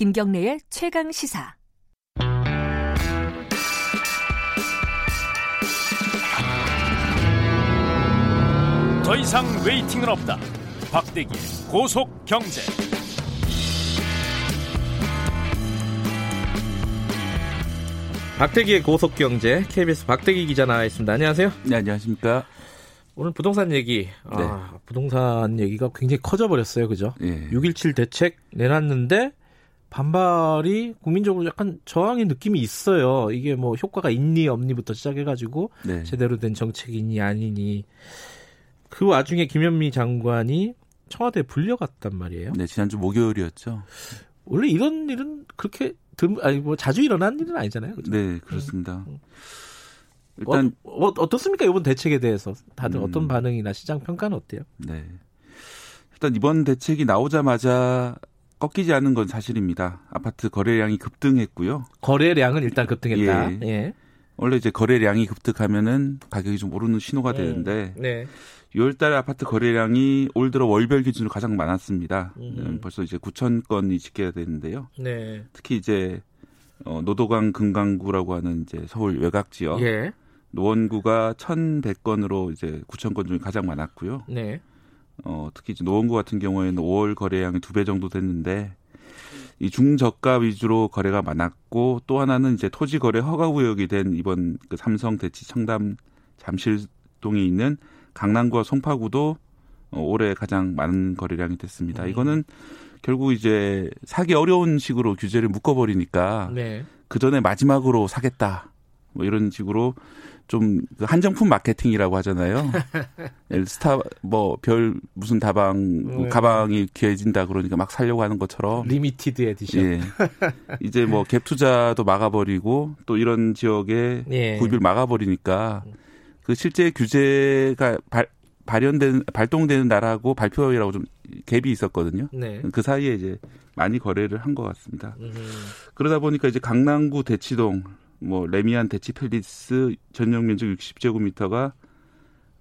[0.00, 1.54] 김경래의 최강 시사.
[9.04, 10.38] 더 이상 웨이팅은 없다.
[10.90, 11.38] 박대기의
[11.70, 12.62] 고속 경제.
[18.38, 21.12] 박대기의 고속 경제 KBS 박대기 기자 나와 있습니다.
[21.12, 21.52] 안녕하세요.
[21.66, 22.46] 네, 안녕하십니까.
[23.16, 24.08] 오늘 부동산 얘기.
[24.24, 24.78] 아, 네.
[24.86, 26.88] 부동산 얘기가 굉장히 커져 버렸어요.
[26.88, 27.12] 그죠?
[27.20, 27.50] 예.
[27.50, 29.32] 6.17 대책 내놨는데
[29.90, 33.30] 반발이 국민적으로 약간 저항의 느낌이 있어요.
[33.32, 36.04] 이게 뭐 효과가 있니 없니부터 시작해가지고 네.
[36.04, 37.84] 제대로 된 정책이니 아니니
[38.88, 40.74] 그 와중에 김현미 장관이
[41.08, 42.52] 청와대에 불려갔단 말이에요.
[42.56, 43.82] 네, 지난주 목요일이었죠.
[44.44, 47.96] 원래 이런 일은 그렇게 드, 아니 뭐 자주 일어난 일은 아니잖아요.
[47.96, 48.12] 그죠?
[48.12, 49.04] 네, 그렇습니다.
[50.36, 53.04] 일단 어, 어, 어 떻습니까 이번 대책에 대해서 다들 음.
[53.04, 54.62] 어떤 반응이나 시장 평가는 어때요?
[54.78, 55.04] 네.
[56.12, 58.16] 일단 이번 대책이 나오자마자
[58.60, 60.02] 꺾이지 않은 건 사실입니다.
[60.10, 61.84] 아파트 거래량이 급등했고요.
[62.02, 63.52] 거래량은 일단 급등했다.
[63.52, 63.58] 예.
[63.62, 63.94] 예.
[64.36, 68.26] 원래 이제 거래량이 급등하면은 가격이 좀 오르는 신호가 되는데 네.
[68.74, 72.34] 6월달 아파트 거래량이 올 들어 월별 기준으로 가장 많았습니다.
[72.36, 72.54] 음.
[72.58, 74.88] 음, 벌써 이제 9천 건이 집계가 되는데요.
[74.98, 75.44] 네.
[75.52, 76.22] 특히 이제
[76.84, 80.12] 어, 노도강 금강구라고 하는 이제 서울 외곽 지역 예.
[80.52, 84.24] 노원구가 1,100건으로 이제 9천 건 중에 가장 많았고요.
[84.28, 84.60] 네.
[85.24, 88.74] 어, 특히 이제 노원구 같은 경우에는 5월 거래량이 두 배 정도 됐는데
[89.58, 94.76] 이 중저가 위주로 거래가 많았고 또 하나는 이제 토지 거래 허가 구역이 된 이번 그
[94.76, 95.96] 삼성 대치 청담
[96.38, 97.76] 잠실동에 있는
[98.14, 99.36] 강남구와 송파구도
[99.92, 102.04] 어, 올해 가장 많은 거래량이 됐습니다.
[102.04, 102.08] 음.
[102.08, 102.44] 이거는 이거는
[103.02, 106.84] 결국 이제 사기 어려운 식으로 규제를 묶어버리니까 네.
[107.08, 108.70] 그 전에 마지막으로 사겠다.
[109.12, 109.94] 뭐 이런 식으로
[110.50, 112.70] 좀그 한정품 마케팅이라고 하잖아요.
[113.66, 116.28] 스타 뭐 별 무슨 다방 뭐 네.
[116.28, 119.84] 가방이 귀해진다 그러니까 막 살려고 하는 것처럼 limited edition.
[119.84, 120.00] 예.
[120.80, 124.56] 이제 뭐 갭 투자도 막아버리고 또 이런 지역에 예.
[124.58, 125.84] 구입을 막아버리니까
[126.42, 128.26] 그 실제 규제가 발,
[128.66, 131.04] 발현된 발동되는 날하고 발표일하고 좀
[131.46, 132.28] 갭이 있었거든요.
[132.32, 132.60] 네.
[132.72, 133.38] 그 사이에 이제
[133.76, 135.14] 많이 거래를 한 것 같습니다.
[135.20, 135.32] 음.
[135.94, 137.84] 그러다 보니까 이제 강남구 대치동,
[138.20, 141.72] 뭐 레미안 대치 팰리스 전용 면적 60제곱미터가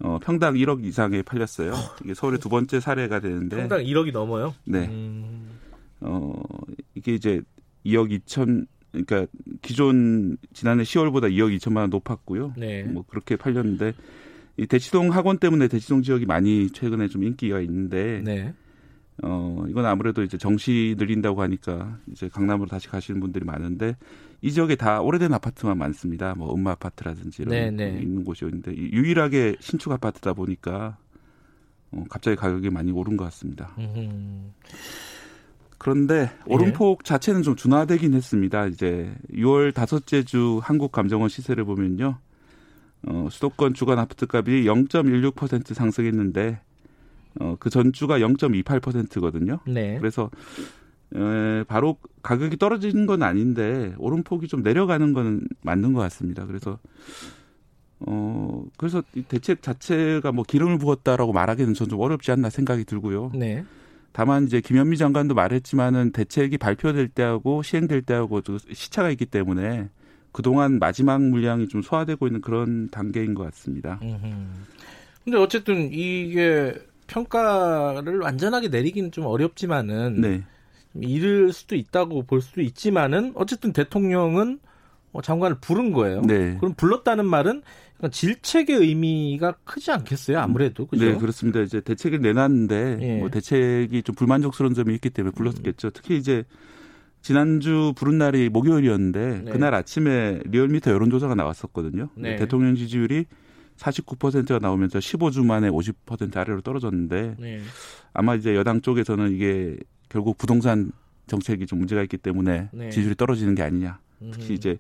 [0.02, 1.74] 어, 평당 1억 이상에 팔렸어요.
[2.03, 4.56] 이게 서울의 두 번째 사례가 되는데, 평당 1억이 넘어요.
[4.64, 5.50] 네, 음.
[6.00, 6.42] 어
[6.96, 7.42] 이게 이제
[7.86, 9.28] 2억 2천, 그러니까
[9.62, 12.53] 기존 지난해 10월보다 2억 2천만 원 높았고요.
[12.58, 12.84] 네.
[12.84, 13.94] 뭐 그렇게 팔렸는데
[14.56, 18.53] 이 대치동 학원 때문에 대치동 지역이 많이 최근에 좀 인기가 있는데, 네.
[19.24, 23.96] 어, 이건 아무래도 이제 정시 늘린다고 하니까 이제 강남으로 다시 가시는 분들이 많은데
[24.41, 26.34] 이 지역에 다 오래된 아파트만 많습니다.
[26.35, 28.00] 뭐 음마 아파트라든지 이런 네, 거 네.
[28.02, 30.97] 있는 곳이었는데 이- 유일하게 신축 아파트다 보니까
[31.91, 33.72] 어, 갑자기 가격이 많이 오른 것 같습니다.
[33.79, 34.53] 음.
[35.78, 36.53] 그런데 예.
[36.53, 38.68] 오름폭 자체는 좀 둔화되긴 했습니다.
[38.68, 42.18] 이제 6월 다섯째 주 한국감정원 시세를 보면요.
[43.08, 46.59] 어, 수도권 주간 아파트값이 0.16% 상승했는데
[47.40, 49.59] 어, 그 전주가 0.28%거든요.
[49.67, 49.97] 네.
[50.00, 50.29] 그래서
[51.16, 56.45] 에, 바로 가격이 떨어지는 건 아닌데 오름폭이 좀 내려가는 건 맞는 것 같습니다.
[56.45, 56.79] 그래서
[58.01, 63.31] 어 그래서 이 대책 자체가 뭐 기름을 부었다라고 말하기는 전 좀 어렵지 않나 생각이 들고요.
[63.35, 63.66] 네.
[64.11, 69.90] 다만 이제 김현미 장관도 말했지만은 대책이 발표될 때하고 시행될 때하고 또 시차가 있기 때문에
[70.31, 74.00] 그동안 마지막 물량이 좀 소화되고 있는 그런 단계인 것 같습니다.
[74.01, 74.66] 음.
[75.23, 76.73] 근데 어쨌든 이게
[77.09, 80.44] 평가를 완전하게 내리기는 좀 어렵지만은 네.
[80.94, 84.59] 좀 이를 수도 있다고 볼 수도 있지만은 어쨌든 대통령은
[85.12, 86.22] 어, 장관을 부른 거예요.
[86.22, 86.56] 네.
[86.58, 87.64] 그럼 불렀다는 말은
[87.97, 90.40] 약간 질책의 의미가 크지 않겠어요?
[90.40, 91.03] 아무래도 그죠?
[91.03, 91.62] 네, 그렇습니다.
[91.62, 93.18] 이제 대책을 내놨는데 예.
[93.18, 95.90] 뭐 대책이 좀 불만족스러운 점이 있기 때문에 불렀겠죠.
[95.90, 96.44] 특히 이제
[97.22, 99.52] 지난주 부른 날이 목요일이었는데 네.
[99.52, 102.09] 그날 아침에 리얼미터 여론조사가 나왔었거든요.
[102.16, 102.35] 네.
[102.38, 103.26] 대통령 지지율이
[103.79, 107.61] 49%가 나오면서 15주 만에 50% 아래로 떨어졌는데 네.
[108.14, 109.78] 아마 이제 여당 쪽에서는 이게
[110.09, 110.91] 결국 부동산
[111.28, 112.90] 정책이 좀 문제가 있기 때문에 네.
[112.90, 113.99] 지지율이 떨어지는 게 아니냐.
[114.31, 114.55] 특히 음.
[114.55, 114.78] 이제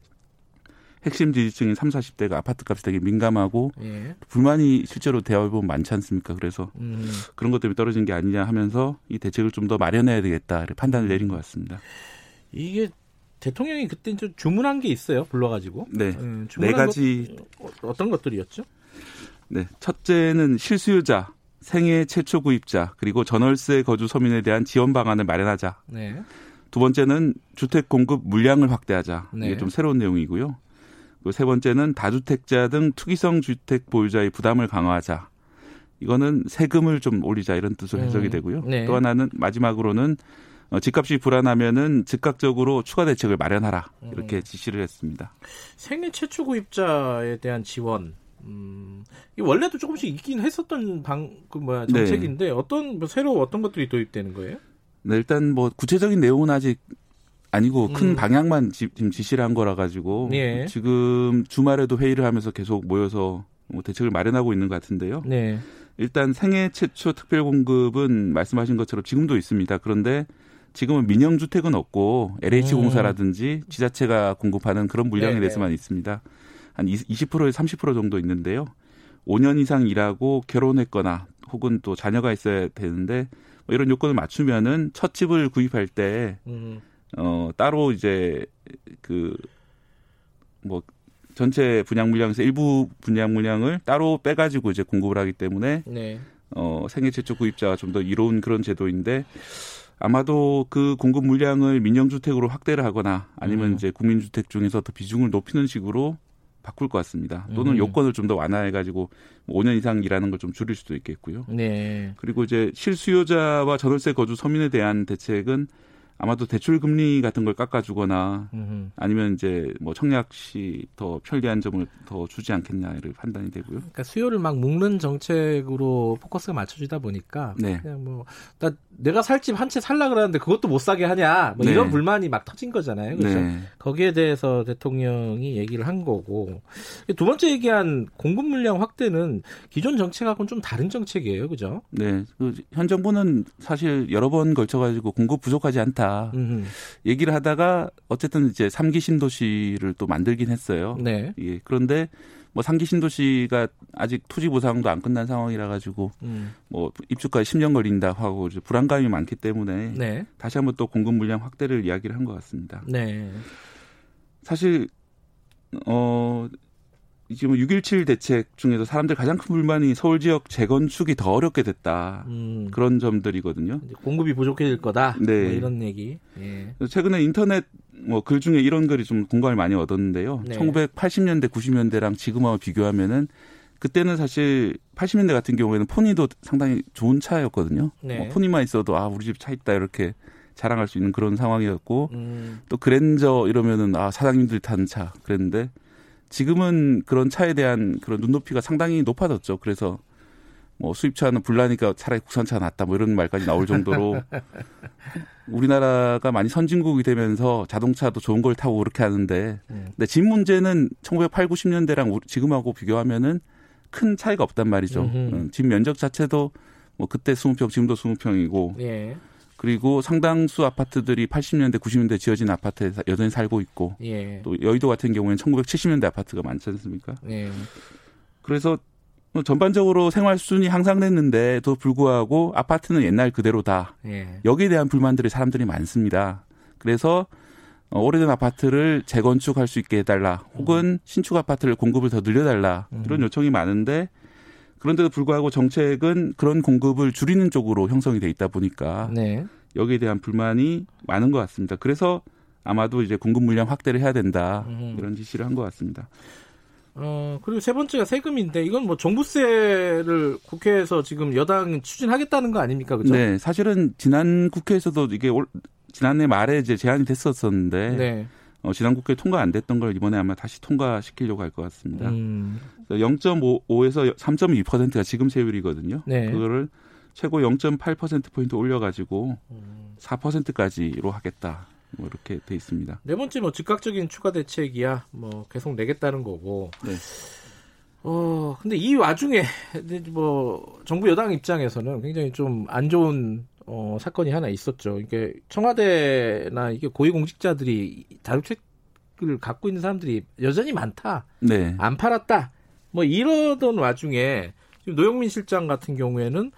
[1.05, 4.15] 핵심 지지층인 3, 40대가 아파트 값이 되게 민감하고 예.
[4.27, 6.33] 불만이 실제로 대화해보면 많지 않습니까?
[6.35, 7.09] 그래서 음.
[7.35, 11.27] 그런 것 때문에 떨어진 게 아니냐 하면서 이 대책을 좀 더 마련해야 되겠다 판단을 내린
[11.27, 11.79] 것 같습니다.
[12.51, 12.89] 이게
[13.39, 15.25] 대통령이 그때 좀 주문한 게 있어요.
[15.25, 15.87] 불러가지고.
[15.91, 17.35] 네, 음, 네 가지.
[17.57, 18.63] 것, 어, 어떤 것들이었죠?
[19.47, 25.77] 네, 첫째는 실수요자, 생애 최초 구입자, 그리고 전월세 거주 서민에 대한 지원 방안을 마련하자.
[25.87, 26.21] 네.
[26.71, 29.29] 두 번째는 주택 공급 물량을 확대하자.
[29.33, 29.47] 네.
[29.47, 30.55] 이게 좀 새로운 내용이고요.
[31.31, 35.29] 세 번째는 다주택자 등 투기성 주택 보유자의 부담을 강화하자.
[35.99, 38.61] 이거는 세금을 좀 올리자 이런 뜻으로 음, 해석이 되고요.
[38.61, 38.85] 네.
[38.85, 40.15] 또 하나는 마지막으로는
[40.69, 44.41] 어, 집값이 불안하면은 즉각적으로 추가 대책을 마련하라 이렇게 음.
[44.41, 45.33] 지시를 했습니다.
[45.75, 48.15] 생애 최초 구입자에 대한 지원.
[48.45, 49.03] 음,
[49.37, 52.05] 이 원래도 조금씩 있긴 했었던 방, 그 뭐야, 네.
[52.05, 54.57] 정책인데 어떤, 뭐 새로 어떤 것들이 도입되는 거예요?
[55.03, 56.79] 네, 일단 뭐 구체적인 내용은 아직
[57.51, 58.15] 아니고 큰 음.
[58.15, 60.65] 방향만 지, 금 지시를 한 거라 가지고 예.
[60.67, 65.23] 지금 주말에도 회의를 하면서 계속 모여서 뭐 대책을 마련하고 있는 것 같은데요.
[65.25, 65.59] 네.
[65.97, 69.77] 일단 생애 최초 특별 공급은 말씀하신 것처럼 지금도 있습니다.
[69.79, 70.25] 그런데
[70.73, 72.81] 지금은 민영 주택은 없고 LH 음.
[72.81, 75.41] 공사라든지 지자체가 공급하는 그런 물량에 네네.
[75.41, 76.21] 대해서만 있습니다.
[76.79, 78.65] 한 20%에서 30% 정도 있는데요.
[79.27, 83.27] 5년 이상 일하고 결혼했거나 혹은 또 자녀가 있어야 되는데
[83.65, 86.79] 뭐 이런 요건을 맞추면은 첫 집을 구입할 때 음,
[87.17, 88.45] 어, 따로 이제
[89.01, 89.35] 그
[90.61, 90.81] 뭐
[91.35, 96.19] 전체 분양 물량에서 일부 분양 물량을 따로 빼가지고 이제 공급을 하기 때문에 네.
[96.51, 99.25] 어, 생애 최초 구입자가 좀 더 이로운 그런 제도인데
[99.99, 103.73] 아마도 그 공급 물량을 민영주택으로 확대를 하거나 아니면 음.
[103.75, 106.17] 이제 국민주택 중에서 더 비중을 높이는 식으로
[106.69, 107.47] 바꿀 것 같습니다.
[107.55, 107.77] 또는 음.
[107.77, 109.09] 요건을 좀 더 완화해가지고
[109.45, 111.45] 뭐 5년 이상 일하는 걸 좀 줄일 수도 있겠고요.
[111.49, 112.13] 네.
[112.17, 115.67] 그리고 이제 실수요자와 전월세 거주 서민에 대한 대책은
[116.19, 118.91] 아마도 대출 금리 같은 걸 깎아주거나 음.
[118.97, 123.77] 아니면 이제 뭐 청약 시 더 편리한 점을 더 주지 않겠냐를 판단이 되고요.
[123.79, 127.79] 그러니까 수요를 막 묶는 정책으로 포커스가 맞춰지다 보니까 네.
[127.81, 128.25] 그냥 뭐
[128.59, 131.71] 나, 내가 살 집 한 채 살라 그러는데 그것도 못 사게 하냐 뭐 네.
[131.71, 133.15] 이런 불만이 막 터진 거잖아요.
[133.17, 133.59] 그래서 네.
[133.77, 136.61] 거기에 대해서 대통령이 얘기를 한 거고
[137.15, 141.81] 두 번째 얘기한 공급 물량 확대는 기존 정책하고는 좀 다른 정책이에요, 그죠?
[141.91, 142.25] 네.
[142.37, 146.65] 그 현 정부는 사실 여러 번 걸쳐 가지고 공급 부족하지 않다 음,
[147.05, 150.97] 얘기를 하다가 어쨌든 이제 삼기 신도시를 또 만들긴 했어요.
[150.99, 151.33] 네.
[151.39, 151.59] 예.
[151.63, 152.09] 그런데
[152.51, 158.11] 뭐 삼기 신도시가 아직 토지 보상도 안 끝난 상황이라 가지고 음, 뭐 입주까지 10년 걸린다
[158.11, 162.33] 하고 이제 불안감이 많기 때문에 네, 다시 한번 또 공급 물량 확대를 이야기를 한 것
[162.35, 162.81] 같습니다.
[162.87, 163.31] 네,
[164.43, 164.87] 사실
[165.85, 166.47] 어
[167.35, 172.25] 지금 6.17 대책 중에서 사람들 가장 큰 불만이 서울 지역 재건축이 더 어렵게 됐다.
[172.27, 173.81] 음, 그런 점들이거든요.
[173.85, 175.15] 이제 공급이 부족해질 거다.
[175.21, 175.43] 네.
[175.43, 176.17] 뭐 이런 얘기.
[176.39, 176.73] 예.
[176.87, 180.43] 최근에 인터넷 뭐 글 중에 이런 글이 좀 공감을 많이 얻었는데요.
[180.47, 180.57] 네.
[180.57, 183.27] 1980년대, 90년대랑 지금하고 비교하면은
[183.79, 187.91] 그때는 사실 80년대 같은 경우에는 포니도 상당히 좋은 차였거든요.
[188.01, 188.17] 네.
[188.17, 190.13] 뭐 포니만 있어도 아 우리 집 차 있다 이렇게
[190.55, 195.69] 자랑할 수 있는 그런 상황이었고 음, 또 그랜저 이러면은 아 사장님들이 타는 차 그랬는데
[196.29, 199.57] 지금은 그런 차에 대한 그런 눈높이가 상당히 높아졌죠.
[199.57, 199.99] 그래서
[200.77, 204.21] 뭐 수입차는 불나니까 차라리 국산차가 낫다 뭐 이런 말까지 나올 정도로
[205.47, 209.85] 우리나라가 많이 선진국이 되면서 자동차도 좋은 걸 타고 그렇게 하는데 음.
[209.95, 213.39] 근데 집 문제는 1980, 90년대랑 우리- 지금하고 비교하면은
[213.89, 215.01] 큰 차이가 없단 말이죠.
[215.03, 216.51] 음, 집 면적 자체도
[216.97, 219.17] 뭐 그때 20평, 지금도 20평이고 예,
[219.61, 225.11] 그리고 상당수 아파트들이 80년대, 90년대 지어진 아파트에 사- 여전히 살고 있고 예, 또 여의도 같은
[225.11, 227.15] 경우에는 1970년대 아파트가 많지 않습니까?
[227.29, 227.49] 예,
[228.41, 228.77] 그래서
[229.33, 233.95] 뭐 전반적으로 생활 수준이 향상됐는데도 불구하고 아파트는 옛날 그대로다.
[234.05, 234.39] 예.
[234.45, 236.45] 여기에 대한 불만들이 사람들이 많습니다.
[236.77, 237.27] 그래서
[237.89, 240.45] 어, 오래된 아파트를 재건축할 수 있게 해달라.
[240.55, 242.87] 혹은 신축 아파트를 공급을 더 늘려달라.
[243.05, 244.07] 이런 요청이 많은데
[244.79, 249.45] 그런데도 불구하고 정책은 그런 공급을 줄이는 쪽으로 형성이 돼 있다 보니까 네.
[249.75, 251.75] 여기에 대한 불만이 많은 것 같습니다.
[251.75, 252.21] 그래서
[252.63, 254.65] 아마도 이제 공급 물량 확대를 해야 된다.
[254.67, 254.95] 음.
[254.97, 256.07] 이런 지시를 한 것 같습니다.
[256.95, 262.97] 어, 그리고 세 번째가 세금인데 이건 뭐 종부세를 국회에서 지금 여당 추진하겠다는 거 아닙니까?
[262.97, 263.13] 그죠?
[263.13, 265.45] 네, 사실은 지난 국회에서도 이게 올,
[265.93, 268.27] 지난해 말에 이제 제안이 됐었었는데 네.
[268.61, 272.09] 어, 지난 국회 통과 안 됐던 걸 이번에 아마 다시 통과시키려고 할 것 같습니다.
[272.09, 276.01] 음, 0.5에서 3.2%가 지금 세율이거든요.
[276.05, 276.29] 네.
[276.31, 276.67] 그거를
[277.13, 279.95] 최고 0.8% 포인트 올려가지고 음.
[279.99, 281.67] 4%까지로 하겠다.
[281.97, 282.99] 뭐 이렇게 돼 있습니다.
[283.03, 286.69] 네 번째 뭐 즉각적인 추가 대책이야 뭐 계속 내겠다는 거고.
[286.85, 286.93] 네.
[288.03, 289.43] 어 근데 이 와중에
[290.11, 294.99] 뭐 정부 여당 입장에서는 굉장히 좀 안 좋은 어, 사건이 하나 있었죠.
[294.99, 301.25] 이게 청와대나 이게 고위공직자들이 자율책을 갖고 있는 사람들이 여전히 많다.
[301.39, 301.75] 네.
[301.77, 302.51] 안 팔았다.
[302.91, 306.51] 뭐 이러던 와중에 지금 노영민 실장 같은 경우에는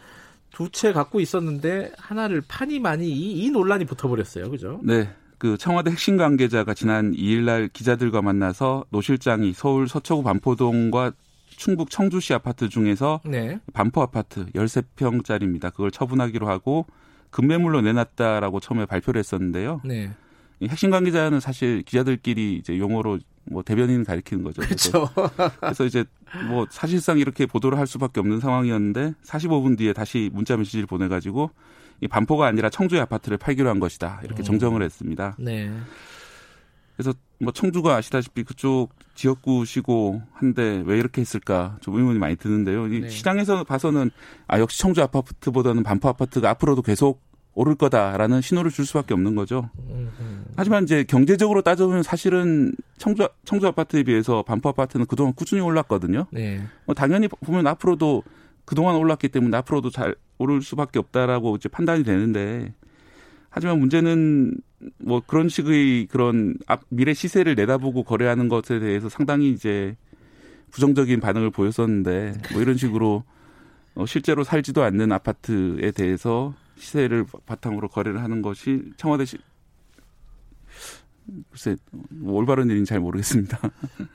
[0.51, 4.49] 두 채 갖고 있었는데 하나를 파니 많이 이, 이 논란이 붙어버렸어요.
[4.49, 4.79] 그죠?
[4.83, 5.09] 네.
[5.37, 11.13] 그 청와대 핵심 관계자가 지난 2일 날 기자들과 만나서 노 실장이 서울 서초구 반포동과
[11.55, 13.59] 충북 청주시 아파트 중에서 네.
[13.73, 15.71] 반포 아파트 13평짜리입니다.
[15.71, 16.85] 그걸 처분하기로 하고
[17.29, 19.81] 급매물로 내놨다라고 처음에 발표를 했었는데요.
[19.83, 20.11] 네.
[20.59, 24.61] 이 핵심 관계자는 사실 기자들끼리 이제 용어로 뭐 대변인을 가리키는 거죠.
[24.61, 25.09] 그렇죠.
[25.59, 26.05] 그래서 이제
[26.47, 31.49] 뭐 사실상 이렇게 보도를 할 수밖에 없는 상황이었는데 45분 뒤에 다시 문자 메시지를 보내가지고
[32.01, 34.43] 이 반포가 아니라 청주의 아파트를 팔기로 한 것이다 이렇게 음.
[34.43, 35.35] 정정을 했습니다.
[35.39, 35.71] 네.
[37.01, 42.87] 그래서 뭐 청주가 아시다시피 그쪽 지역구시고 한데 왜 이렇게 했을까 좀 의문이 많이 드는데요.
[42.87, 43.09] 이 네.
[43.09, 44.11] 시장에서 봐서는
[44.47, 47.23] 아 역시 청주 아파트보다는 반포 아파트가 앞으로도 계속
[47.55, 49.71] 오를 거다라는 신호를 줄 수밖에 없는 거죠.
[50.55, 56.27] 하지만 이제 경제적으로 따져보면 사실은 청주 청주 아파트에 비해서 반포 아파트는 그동안 꾸준히 올랐거든요.
[56.31, 56.61] 네.
[56.85, 58.23] 뭐 당연히 보면 앞으로도
[58.65, 62.73] 그동안 올랐기 때문에 앞으로도 잘 오를 수밖에 없다라고 이제 판단이 되는데
[63.49, 64.53] 하지만 문제는
[65.03, 69.95] 뭐 그런 식의 그런 앞 미래 시세를 내다보고 거래하는 것에 대해서 상당히 이제
[70.71, 73.23] 부정적인 반응을 보였었는데 뭐 이런 식으로
[73.95, 79.37] 어, 실제로 살지도 않는 아파트에 대해서 시세를 바탕으로 거래를 하는 것이 청와대 시
[81.49, 81.75] 글쎄
[82.09, 83.59] 뭐 올바른 일인지 잘 모르겠습니다.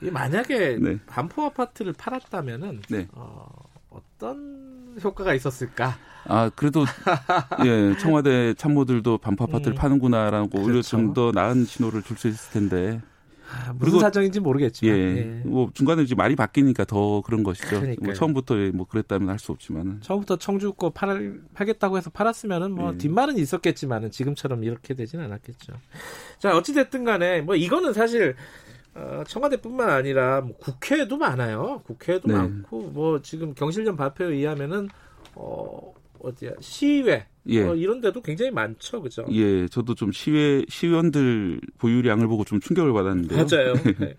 [0.01, 0.99] 이 만약에 네.
[1.07, 3.07] 반포 아파트를 팔았다면은 네.
[3.13, 3.47] 어,
[3.97, 5.97] 어떤 효과가 있었을까?
[6.25, 6.83] 아 그래도
[7.65, 9.77] 예 청와대 참모들도 반포 아파트를 음.
[9.77, 10.89] 파는구나라고 오히려 그렇죠.
[10.97, 13.01] 좀더 나은 신호를 줄 수 있을 텐데
[13.49, 14.97] 아, 무슨 그리고- 사정인지 모르겠지만.
[15.45, 17.81] 예뭐 중간에 이제 말이 바뀌니까 더 그런 것이죠.
[18.01, 22.91] 뭐 처음부터 뭐 그랬다면 할 수 없지만은 처음부터 청주 거 팔, 팔겠다고 해서 팔았으면은 뭐
[22.93, 22.97] 예.
[22.97, 25.73] 뒷말은 있었겠지만은 지금처럼 이렇게 되진 않았겠죠.
[26.39, 28.35] 자 어찌 됐든 간에 뭐 이거는 사실
[28.97, 31.81] 어, 청와대뿐만 아니라 뭐 국회도 많아요.
[31.85, 32.33] 국회도 네.
[32.33, 34.89] 많고 뭐 지금 경실련 발표에 의하면은
[35.35, 37.63] 어 어디야 시의회 예.
[37.63, 39.23] 어, 이런 데도 굉장히 많죠, 그죠?
[39.31, 43.45] 예, 저도 좀 시회 시의원들 보유량을 보고 좀 충격을 받았는데요.
[43.45, 43.73] 맞아요.
[43.99, 44.15] 네.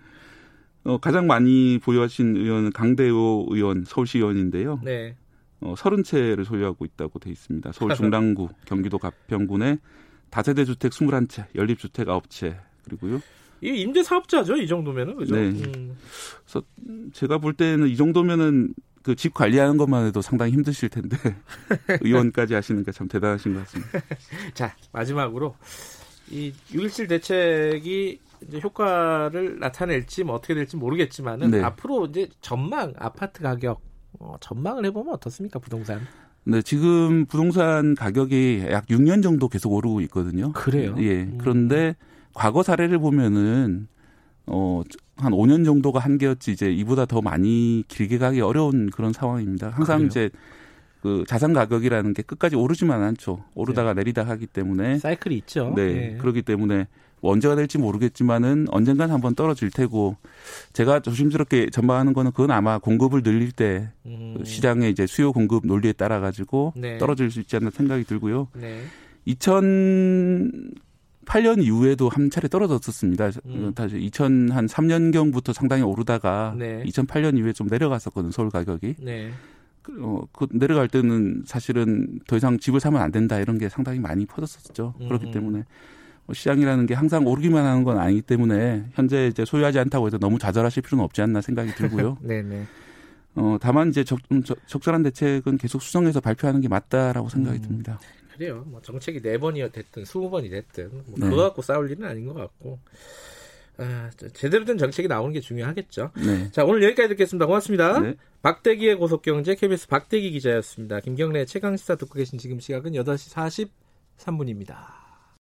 [0.84, 4.80] 어, 가장 많이 보유하신 의원은 강대호 의원 서울시 의원인데요.
[4.84, 5.16] 네.
[5.60, 7.72] 어, 30채를 소유하고 있다고 돼 있습니다.
[7.72, 9.78] 서울 중랑구, 경기도 가평군에
[10.30, 13.20] 다세대 주택 21채, 연립 주택 9채 그리고요.
[13.62, 15.34] 이 임대 사업자죠, 이 정도면은 그죠?
[15.34, 15.48] 네.
[15.50, 15.96] 음.
[17.12, 21.16] 제가 볼 때는 이 정도면은 그 집 관리하는 것만 해도 상당히 힘드실 텐데
[22.02, 24.00] 의원까지 하시니까 참 대단하신 것 같습니다.
[24.52, 25.56] 자 마지막으로
[26.30, 31.62] 이 6.17 대책이 이제 효과를 나타낼지 뭐 어떻게 될지 모르겠지만은 네.
[31.62, 33.80] 앞으로 이제 전망 아파트 가격
[34.20, 36.06] 어, 전망을 해보면 어떻습니까 부동산?
[36.44, 40.52] 네, 지금 부동산 가격이 약 6년 정도 계속 오르고 있거든요.
[40.52, 40.94] 그래요?
[40.98, 41.22] 예.
[41.22, 41.38] 음.
[41.40, 41.96] 그런데
[42.34, 43.88] 과거 사례를 보면은
[44.46, 44.82] 어,
[45.16, 49.70] 한 5년 정도가 한계였지 이제 이보다 더 많이 길게 가기 어려운 그런 상황입니다.
[49.70, 50.06] 항상 아, 그래요?
[50.06, 50.30] 이제
[51.02, 53.44] 그 자산 가격이라는 게 끝까지 오르지만 않죠.
[53.54, 54.00] 오르다가 네.
[54.00, 55.72] 내리다 하기 때문에 사이클이 있죠.
[55.76, 55.92] 네.
[55.92, 56.16] 네.
[56.18, 56.86] 그렇기 때문에
[57.20, 60.16] 언제가 될지 모르겠지만은 언젠간 한번 떨어질 테고
[60.72, 64.36] 제가 조심스럽게 전망하는 거는 그건 아마 공급을 늘릴 때 음.
[64.44, 66.98] 시장의 이제 수요 공급 논리에 따라 가지고 네.
[66.98, 68.48] 떨어질 수 있지 않나 생각이 들고요.
[69.24, 70.72] 2000
[71.28, 73.30] 8년 이후에도 한 차례 떨어졌었습니다.
[73.46, 73.66] 음.
[73.68, 76.82] 어, 다시 2003년경부터 상당히 오르다가 네.
[76.84, 78.32] 2008년 이후에 좀 내려갔었거든요.
[78.32, 78.94] 서울 가격이.
[79.00, 79.30] 네.
[79.82, 84.00] 그, 어, 그 내려갈 때는 사실은 더 이상 집을 사면 안 된다 이런 게 상당히
[84.00, 84.94] 많이 퍼졌었죠.
[85.00, 85.08] 음.
[85.08, 85.64] 그렇기 때문에
[86.24, 90.38] 뭐 시장이라는 게 항상 오르기만 하는 건 아니기 때문에 현재 이제 소유하지 않다고 해서 너무
[90.38, 92.18] 좌절하실 필요는 없지 않나 생각이 들고요.
[92.22, 92.42] 네네.
[92.48, 92.64] 네.
[93.34, 97.62] 어, 다만 이제 적, 음, 적, 절한 대책은 계속 수정해서 발표하는 게 맞다라고 생각이 음.
[97.62, 98.00] 듭니다.
[98.38, 98.64] 그래요.
[98.66, 101.28] 뭐 정책이 네 번이 됐든 스무 번이 됐든 뭐 네.
[101.28, 102.78] 그거 갖고 싸울 일은 아닌 것 같고
[103.78, 106.10] 아, 저- 제대로 된 정책이 나오는 게 중요하겠죠.
[106.16, 106.50] 네.
[106.52, 107.46] 자 오늘 여기까지 듣겠습니다.
[107.46, 107.98] 고맙습니다.
[108.00, 108.14] 네.
[108.42, 111.00] 박대기의 고속경제 KBS 박대기 기자였습니다.
[111.00, 113.68] 김경래 최강시사 듣고 계신 지금 시각은 8시
[114.16, 115.07] 43분입니다.